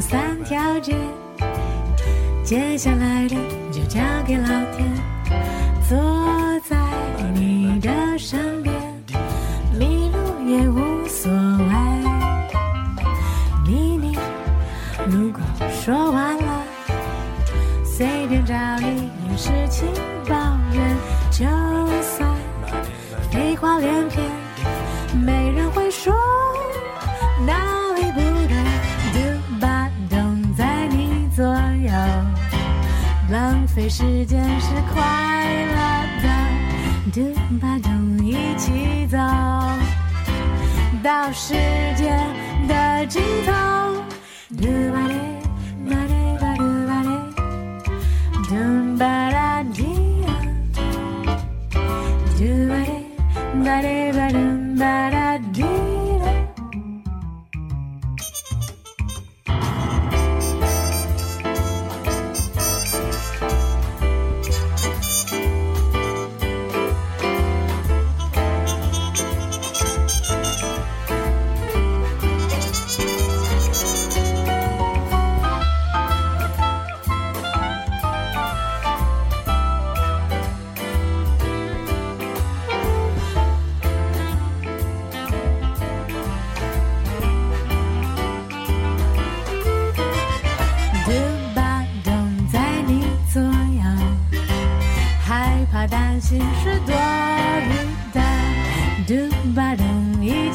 [0.00, 0.94] 三条街，
[2.44, 3.36] 接下来的
[3.72, 4.88] 就交给老天。
[5.88, 5.98] 坐
[6.60, 6.76] 在
[7.34, 8.74] 你的身边，
[9.78, 11.74] 迷路也无所谓。
[13.66, 14.16] 秘密
[15.06, 16.62] 如果说完了，
[17.84, 19.88] 随便找理由事情
[33.88, 35.02] 时间是快
[35.64, 35.76] 乐
[36.22, 36.28] 的，
[37.10, 37.88] 嘟吧嘟
[38.22, 39.16] 一起走
[41.02, 41.54] 到世
[41.96, 42.14] 界
[42.68, 43.52] 的尽头，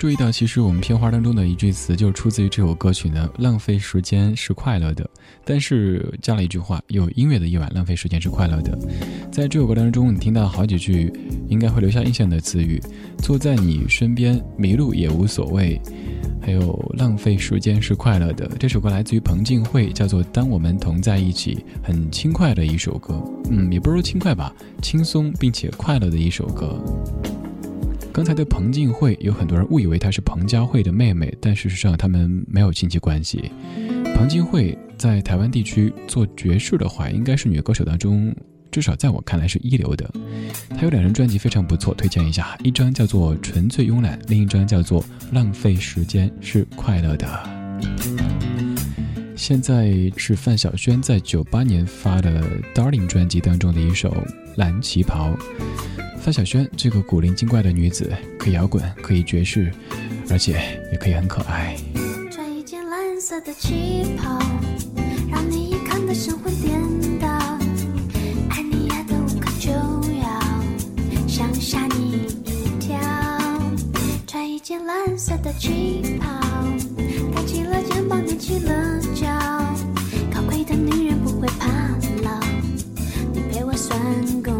[0.00, 3.28] 注意到，其实我们片花当中的一句词就出自于这首歌曲呢？
[3.36, 5.06] 浪费时间是快乐的，
[5.44, 8.78] 但是加了一句话：有音乐的夜晚，浪费时间是快乐的。
[9.30, 11.12] 在这首歌当中，你听到好几句
[11.50, 12.80] 应该会留下印象的词语：
[13.18, 15.78] 坐在你身边，迷路也无所谓；
[16.40, 18.50] 还有浪费时间是快乐的。
[18.58, 21.56] 这首歌来自于彭靖惠，叫做《当我们同在一起》，
[21.86, 23.22] 很轻快的一首歌。
[23.50, 24.50] 嗯，也不是说轻快吧，
[24.80, 26.82] 轻松并且快乐的一首歌。
[28.12, 33.50] 刚才的彭靖惠，有很多人误以为她是彭佳慧的妹妹，但事实上他们没有亲戚关系。
[34.16, 38.34] 彭靖惠在台湾地区做爵士的话，应该是女歌手当中，
[38.70, 40.10] 至少在我看来是一流的。
[40.70, 45.02] 她有两张专辑非常不错，推荐一下，一张叫做《纯粹慵懒》，另一张叫做
[45.32, 47.26] 《浪费时间是快乐的》。
[49.36, 52.42] 现在是范晓萱在九八年发的
[52.74, 54.10] 《Darling》专辑当中的一首
[54.56, 55.30] 《蓝旗袍》。
[56.20, 59.72] 范晓萱这个古灵精怪的女子，可以摇滚，可以爵士，
[60.28, 61.74] 而且也可以很可爱。
[62.30, 64.38] 穿一件蓝色的旗袍，
[65.30, 66.78] 让你一看得神魂颠
[67.18, 67.26] 倒，
[68.50, 70.28] 爱你爱得无可救药，
[71.26, 72.98] 想吓你一跳。
[74.26, 76.28] 穿一件蓝色的旗袍，
[77.34, 79.26] 抬起了肩膀，踮起了脚。
[80.30, 81.66] 高贵的女人不会怕
[82.22, 82.38] 老，
[83.32, 83.98] 你陪我算
[84.42, 84.59] 够。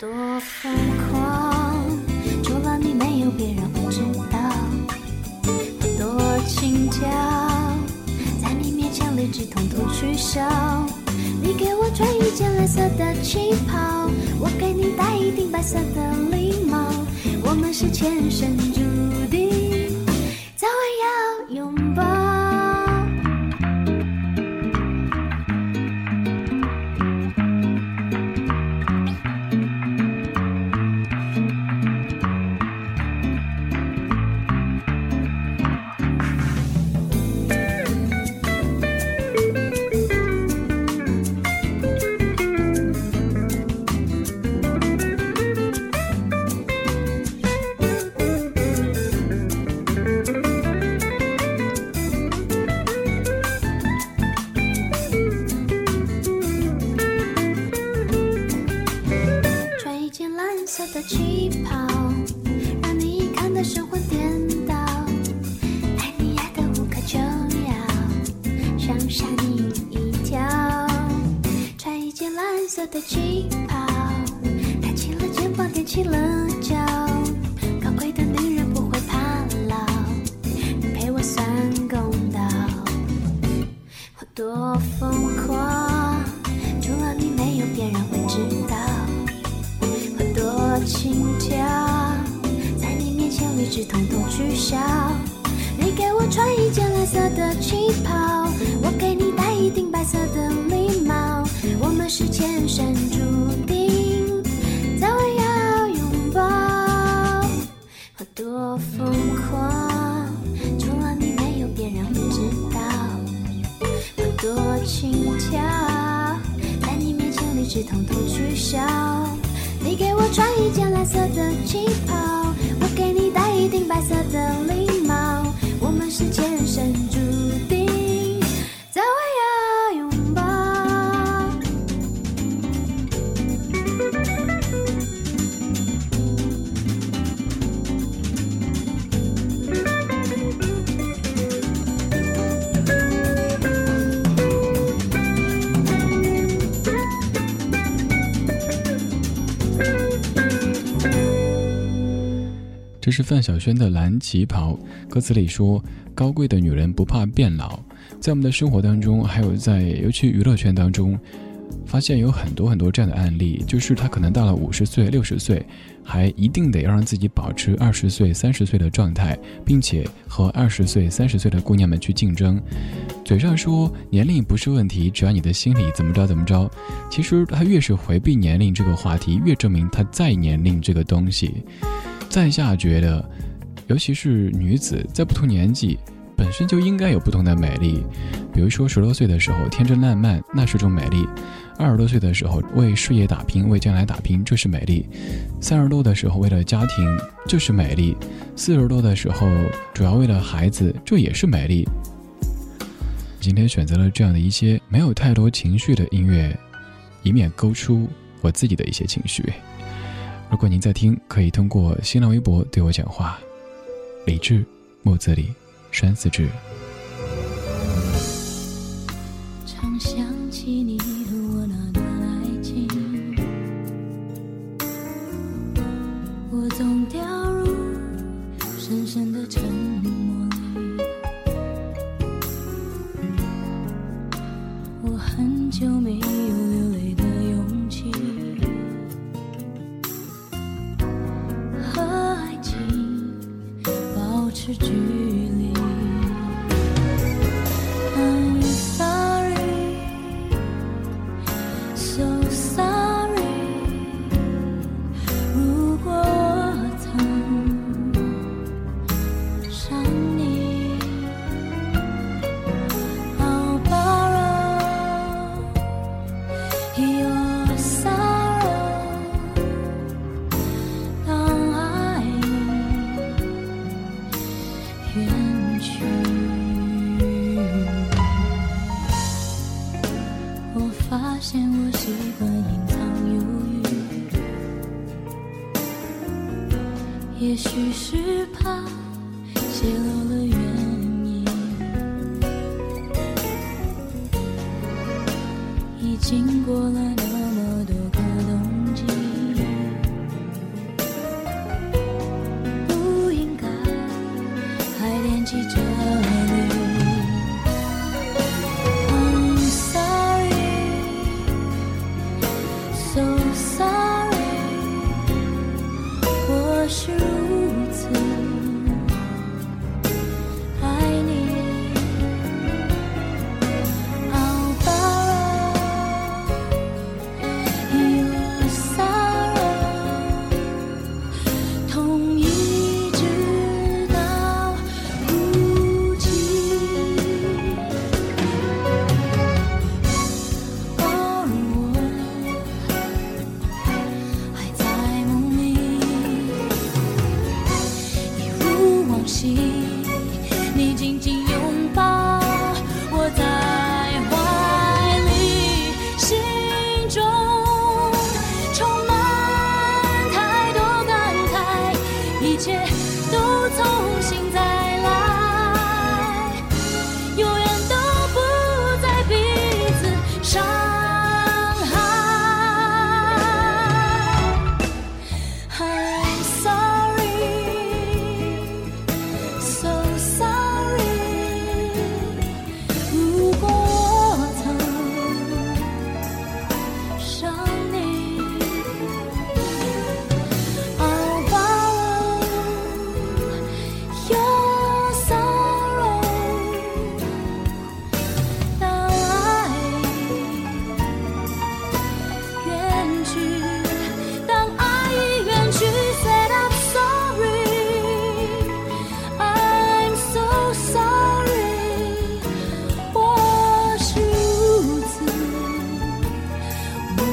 [0.00, 0.08] 多
[0.40, 0.72] 疯
[1.12, 1.76] 狂，
[2.42, 4.00] 除了你没有别人会知
[4.32, 4.38] 道。
[5.98, 7.02] 多轻佻，
[8.42, 10.40] 在你面前理智统统取消。
[11.42, 14.08] 你给我穿一件蓝色的旗袍，
[14.38, 16.78] 我给你戴一顶白色的礼帽，
[17.42, 18.80] 我们是前生注
[121.10, 122.29] 色的气泡，
[153.10, 154.78] 这是范晓萱的《蓝旗袍》，
[155.08, 155.84] 歌词里说
[156.14, 157.76] ：“高贵的女人不怕变老。”
[158.20, 161.18] 在我们的生活当中，还有在尤其娱乐圈当中，
[161.84, 165.66] 发现有很多很多这样的案例，就是她可能到了五十岁、六十岁，
[166.04, 172.62] 还一定得要让自己保持二十岁、三十岁的状态，并且和二十岁、三十岁的姑娘们去竞争。
[173.24, 176.70] 嘴上说年龄不是问题，只要你的心里怎么着怎么着。
[177.10, 181.64] 其实她越是回避年龄这个话题，越证明她在年龄这个东西。
[182.30, 183.28] 在下觉得，
[183.88, 185.98] 尤其是女子，在不同年纪，
[186.36, 188.04] 本身就应该有不同的美丽。
[188.54, 191.24] 比如说，十多岁的时候天真烂漫，那是种美丽；
[191.76, 195.04] 二十多岁的时候为事业打拼，为将来打拼，这是美丽；
[195.60, 197.18] 三十多的时候为了家庭，
[197.48, 198.14] 这是美丽；
[198.54, 199.48] 四十多的时候
[199.92, 201.84] 主要为了孩子，这也是美丽。
[203.40, 206.56] 今天选择了这样的一些没有太多情绪的音乐，
[207.24, 208.08] 以免勾出
[208.40, 209.42] 我自己的一些情绪。
[210.50, 213.38] 如果您在听，可以通过新浪微博对我讲话。
[214.26, 214.64] 李志，
[215.02, 215.54] 木子李，
[215.92, 216.48] 山寺志。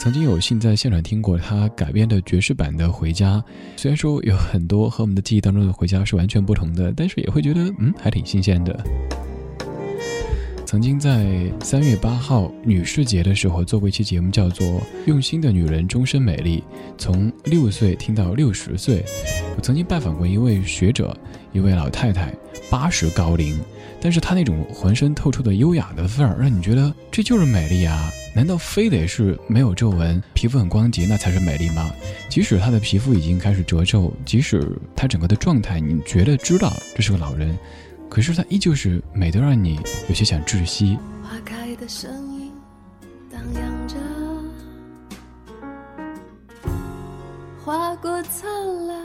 [0.00, 3.36] 曾经有幸在现场听过他改编的爵士版的《回家》，
[3.76, 8.82] 虽然说有很多和我们的记忆当中的《回家》是完全不同的，但是也会觉得嗯还挺新鲜的。
[10.70, 14.64] 曾经在三月八号女士节的时候做过一期节目，叫做
[15.04, 16.58] 《用心的女人终身美丽》，
[16.96, 19.04] 从六岁听到六十岁。
[19.56, 21.12] 我曾经拜访过一位学者，
[21.52, 22.32] 一位老太太，
[22.70, 23.58] 八十高龄，
[24.00, 28.08] 但是她那种浑身透出的优雅的范儿，让你觉得这就是美丽啊！
[28.32, 31.90] 难道非得是没有皱纹、皮肤很光洁那才是美丽吗？
[32.28, 37.58] 即使她的皮肤已经开始褶皱，即使她整个的状态，你觉得知道这是个老人，
[38.10, 40.98] 可是它依旧是美得让你有些想窒息。
[41.22, 42.52] 花开的声音
[43.30, 43.96] 荡漾着，
[47.64, 48.50] 划过灿
[48.88, 48.96] 烂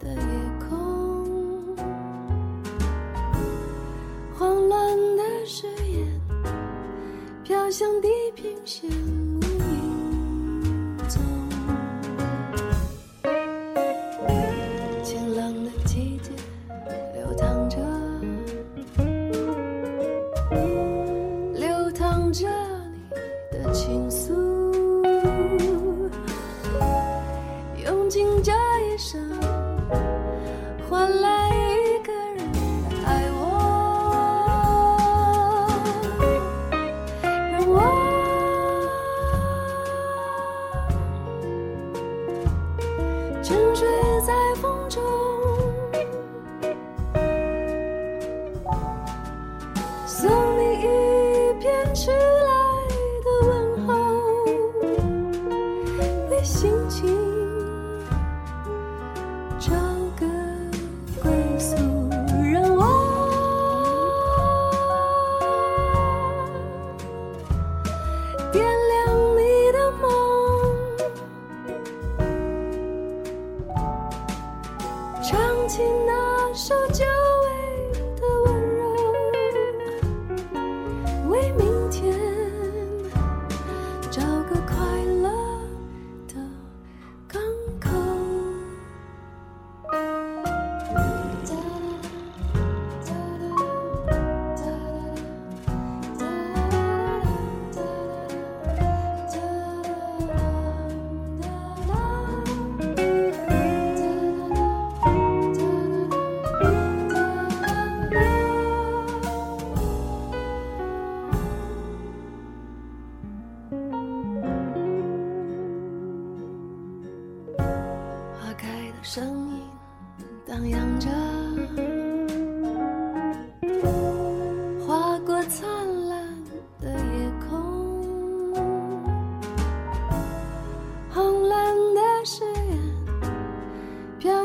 [0.00, 0.20] 的夜
[0.68, 1.76] 空，
[4.36, 6.20] 慌乱的誓言
[7.44, 8.90] 飘向地平线
[28.10, 28.50] 尽这
[28.92, 29.20] 一生
[30.88, 31.39] 换来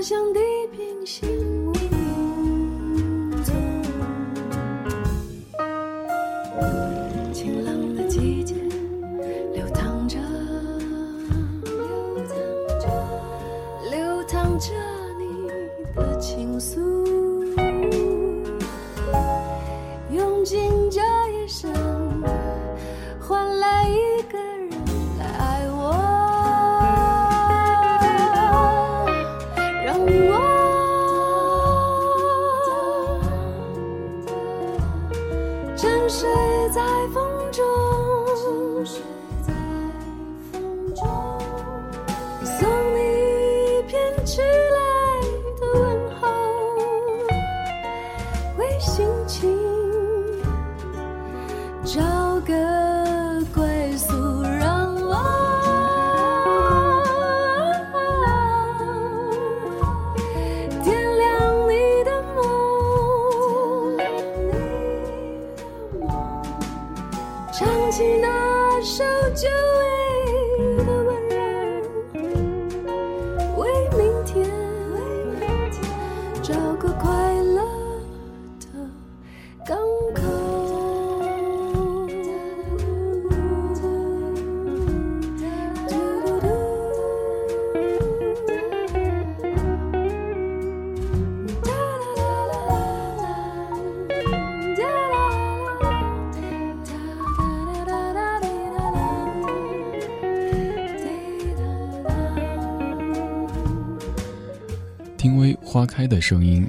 [0.06, 1.45] 像地平线。
[48.86, 49.55] 心情。
[105.26, 106.68] 丁薇花开的声音，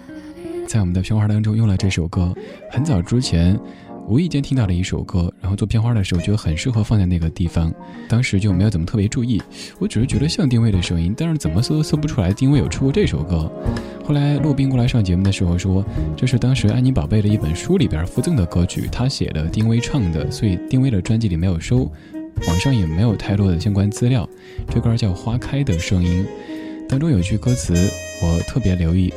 [0.67, 2.35] 在我们的片花当中用了这首歌。
[2.71, 3.55] 很早之前，
[4.09, 7.71] 无意间听到了一首歌，然后做片花的时候觉得很适合放在那个地方，
[8.09, 9.43] 当时就没有怎么特别注意。
[9.79, 13.53] 我只是觉得像丁薇的声音，但是怎么搜都搜不出来丁薇有出过这首歌。
[14.03, 15.85] 后来骆宾过来上节目的时候说，
[16.17, 21.93] 这是当时安妮宝贝的一本书里边附赠的歌曲，他写的，丁薇唱的，所以丁薇的专辑里没有收，
[22.49, 24.27] 网上也没有太多的相关资料。
[24.71, 26.25] 这歌叫《花开的声音》。
[26.89, 27.75] 当中有句歌词
[28.23, 29.13] 我特别留意，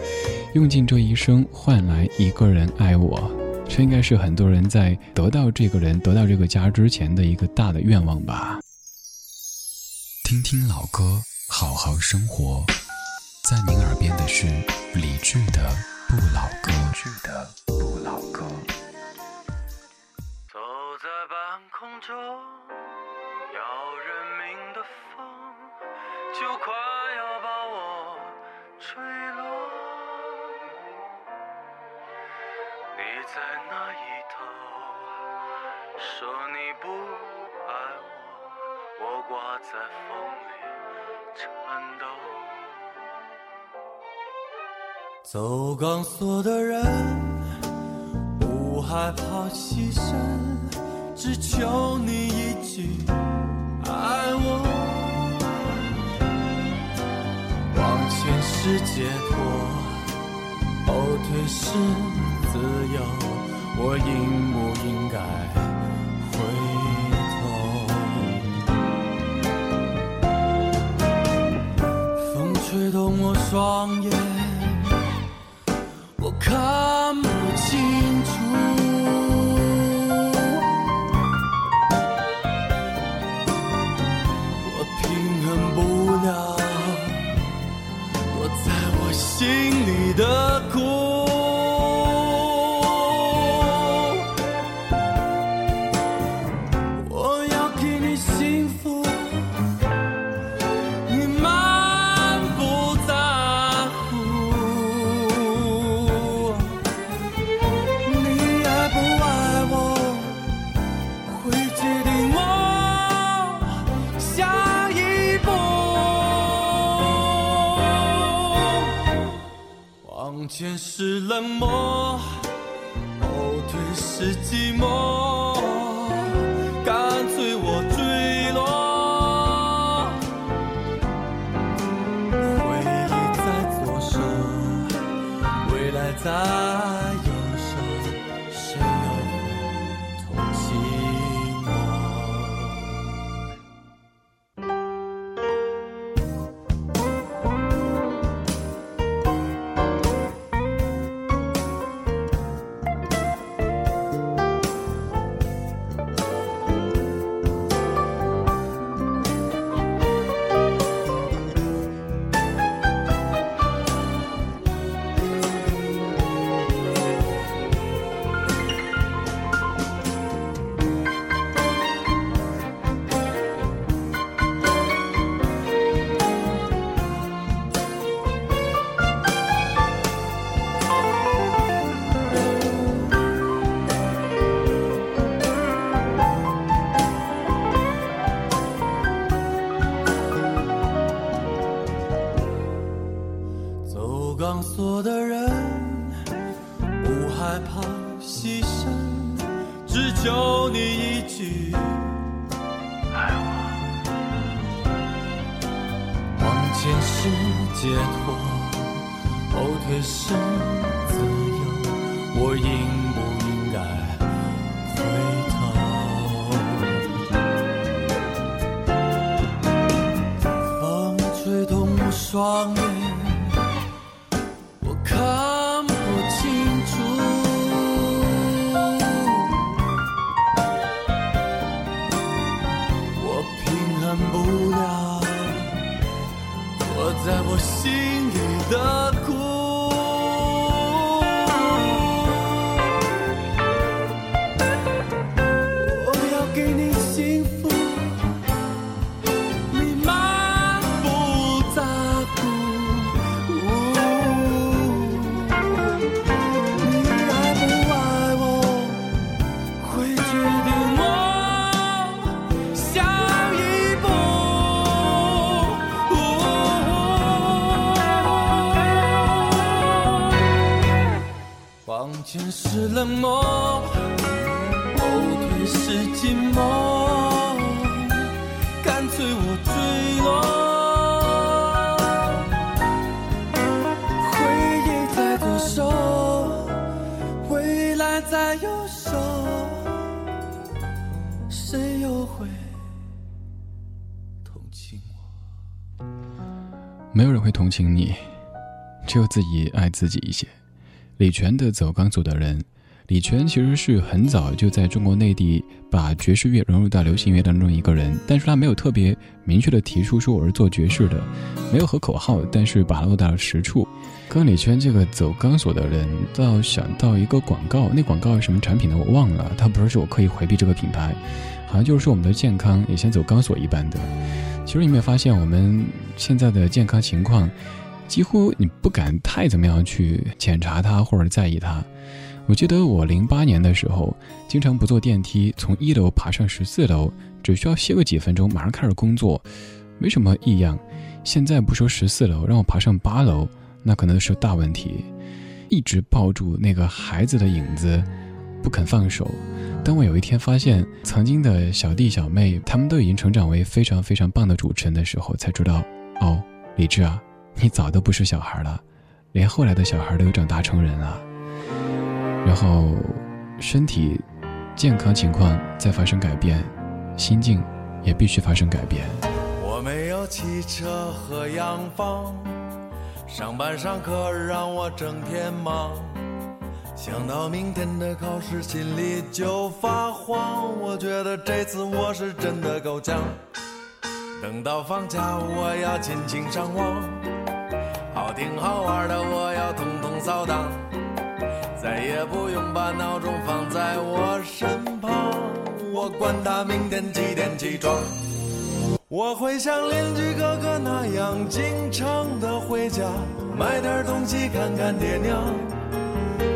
[0.54, 3.32] 用尽这一生换来一个人爱我，
[3.68, 8.60] 这应该是很多人在得到这个人、得到这个家之前的一个大的愿望吧。
[10.24, 12.64] 听听老歌，好好生活，
[13.50, 14.46] 在您耳边的是
[14.94, 15.70] 理智的
[16.08, 16.72] 不老歌。
[16.72, 18.46] 理智的不老歌。
[45.32, 46.84] 走钢索的人，
[48.39, 50.02] 不害怕牺牲，
[51.15, 52.89] 只求你一句
[53.86, 53.92] 爱
[54.34, 54.65] 我。
[57.78, 59.38] 往前是解脱，
[60.88, 60.89] 后
[61.28, 61.62] 退是
[62.52, 62.58] 自
[62.96, 62.98] 由，
[63.78, 64.10] 我应
[64.52, 65.15] 不应该
[66.32, 66.38] 回
[67.36, 67.39] 头？
[72.34, 74.10] 风吹动我双眼。
[120.32, 122.20] 往前是冷漠，
[123.20, 123.28] 后
[123.68, 125.60] 退是寂寞，
[275.89, 277.58] 是寂寞，
[278.86, 279.73] 干脆我坠
[280.21, 280.30] 落。
[284.32, 284.38] 回
[284.86, 285.89] 忆在左手，
[287.49, 289.10] 未来在右手，
[291.49, 292.45] 谁又会
[294.43, 295.02] 同情
[295.97, 296.06] 我？
[297.12, 298.13] 没有人会同情你，
[299.08, 300.47] 只有自己爱自己一些。
[301.17, 302.60] 李泉的《走钢索的人》，
[303.10, 311.19] 李泉其实是很早就在中国内地把爵士乐融入到流行乐当中一个人，但是他没有特别明确的提出说我是做爵士的，
[311.74, 313.88] 没有和口号，但是把它落到了实处。
[314.30, 321.12] 刚李泉这个走钢索的人，倒想到一个广告，那广告是什么产品呢我忘了，他不是说我刻意回避这个品牌，
[321.65, 323.98] 好像就是说我们的健康也像走钢索一般的。
[324.67, 325.84] 其实你没有发现，我们
[326.15, 327.50] 现在的健康情况？
[328.08, 331.84] 几乎你不敢太怎么样去检查它或者在意它。
[332.50, 334.12] 我记得我零八年的时候，
[334.48, 339.40] 经常不坐电梯，从一楼爬上十四楼，只需要歇个几分钟，马上开始工作，
[340.00, 340.76] 没什么异样。
[341.24, 343.48] 现在不说十四楼，让我爬上八楼，
[343.84, 345.06] 那可能是大问题。
[345.70, 348.04] 一直抱住那个孩子的影子，
[348.64, 349.30] 不肯放手。
[349.86, 355.84] 当我有一天发现曾经的小弟小妹，他们都已经成长为非常非常棒的主持人的时候，才知道，
[356.22, 356.42] 哦，
[356.78, 357.22] 李志啊。
[357.62, 358.82] 你早都不是小孩了，
[359.34, 361.29] 连后来的小孩都长大成人了。
[362.45, 362.95] 然后，
[363.60, 364.19] 身体
[364.75, 366.63] 健康情况在发生改变，
[367.15, 367.63] 心境
[368.02, 369.06] 也必须发生改变。
[369.62, 372.36] 我没有汽车和洋房，
[373.28, 375.91] 上班上课让我整天忙。
[376.95, 380.78] 想到明天的考试，心里就发慌。
[380.82, 383.19] 我觉得这次我是真的够呛。
[384.41, 387.02] 等到放假，我要尽情上网。
[388.13, 390.65] 好听好玩的，我要统统扫荡，
[391.82, 394.68] 再也不用把闹钟放在我身
[395.00, 395.32] 旁。
[395.94, 397.96] 我管他明天几点起床，
[399.08, 403.04] 我会像邻居哥哥那样，经常的回家
[403.58, 405.42] 买点东西看看爹娘。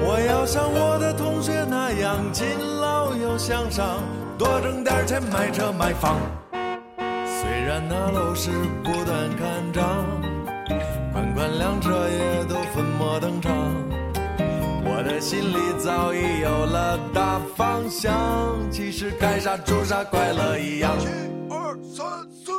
[0.05, 2.45] 我要像我的同学那样，勤
[2.81, 3.99] 劳又向上，
[4.37, 6.17] 多挣点钱买车买房。
[6.51, 8.51] 虽然那楼市
[8.83, 10.05] 不断看涨。
[11.13, 13.51] 款款辆车也都粉墨登场，
[15.03, 18.11] 的心里早已有了大方向。
[18.71, 20.91] 其实干啥做啥，快乐一样。
[20.99, 21.05] 一
[21.49, 22.51] 二三四。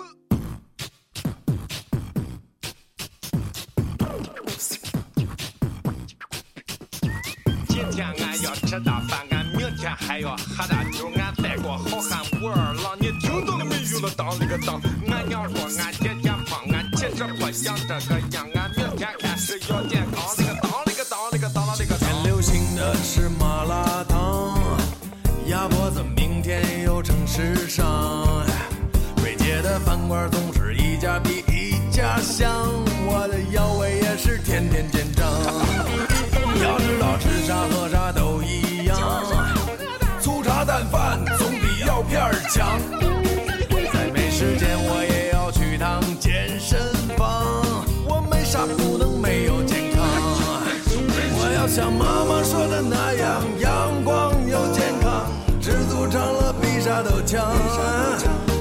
[7.68, 14.11] 今天俺要吃大饭，俺明天还要喝大酒，俺带过好汉武二郎，你听到了没有了？
[14.16, 14.80] 当了个当，
[15.11, 20.22] 俺娘说俺天天胖，俺其实不想这个样，俺明天开始要健康。
[20.38, 20.63] 那个
[22.85, 24.61] 的是麻辣烫，
[25.47, 28.44] 鸭脖子明天又成时尚。
[29.23, 32.53] 贵街的饭馆总是一家比一家香，
[33.07, 35.27] 我的腰围也是天天见长。
[36.62, 38.99] 要知道吃啥喝啥都一样，
[40.20, 42.20] 粗茶淡饭总比药片
[42.51, 42.79] 强。
[43.94, 46.79] 再没时间我也要去趟健身
[51.74, 55.26] 像妈妈说的那样，阳光又健康，
[55.60, 57.50] 知足常乐比啥都强。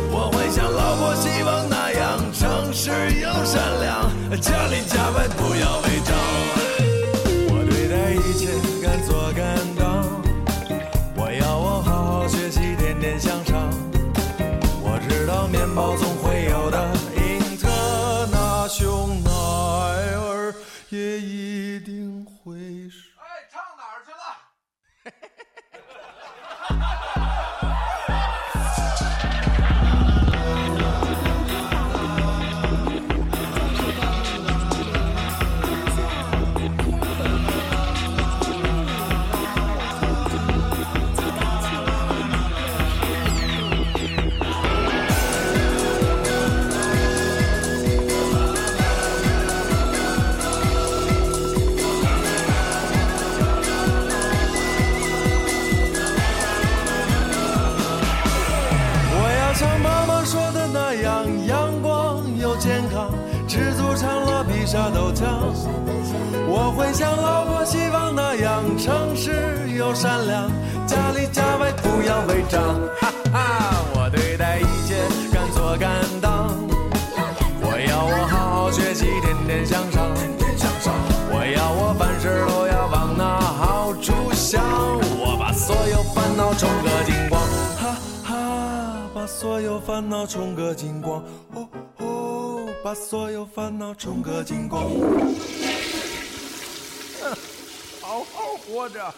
[0.10, 2.90] 我会像老婆希望那样，诚实
[3.22, 4.10] 又善良，
[4.42, 6.16] 家里家外不要违章。
[7.50, 8.50] 我对待一切
[8.82, 10.10] 敢做敢当，
[11.16, 13.70] 我要我好好学习，天天向上。
[14.82, 16.84] 我知道面包总会有的，
[17.16, 20.56] 英特尔、熊奶儿
[20.90, 21.33] 也。
[73.00, 74.96] 哈哈，我对待一切
[75.32, 76.56] 敢做敢当。
[77.62, 80.04] 我要我好好学习，天天向上。
[81.36, 84.64] 我要我凡事都要往那好处想，
[85.20, 87.42] 我把所有烦恼冲个精光，
[87.76, 94.84] 哈哈，把所有烦恼冲个精光，哦哦，把所有烦恼冲个精光。
[98.00, 99.14] 好好活着。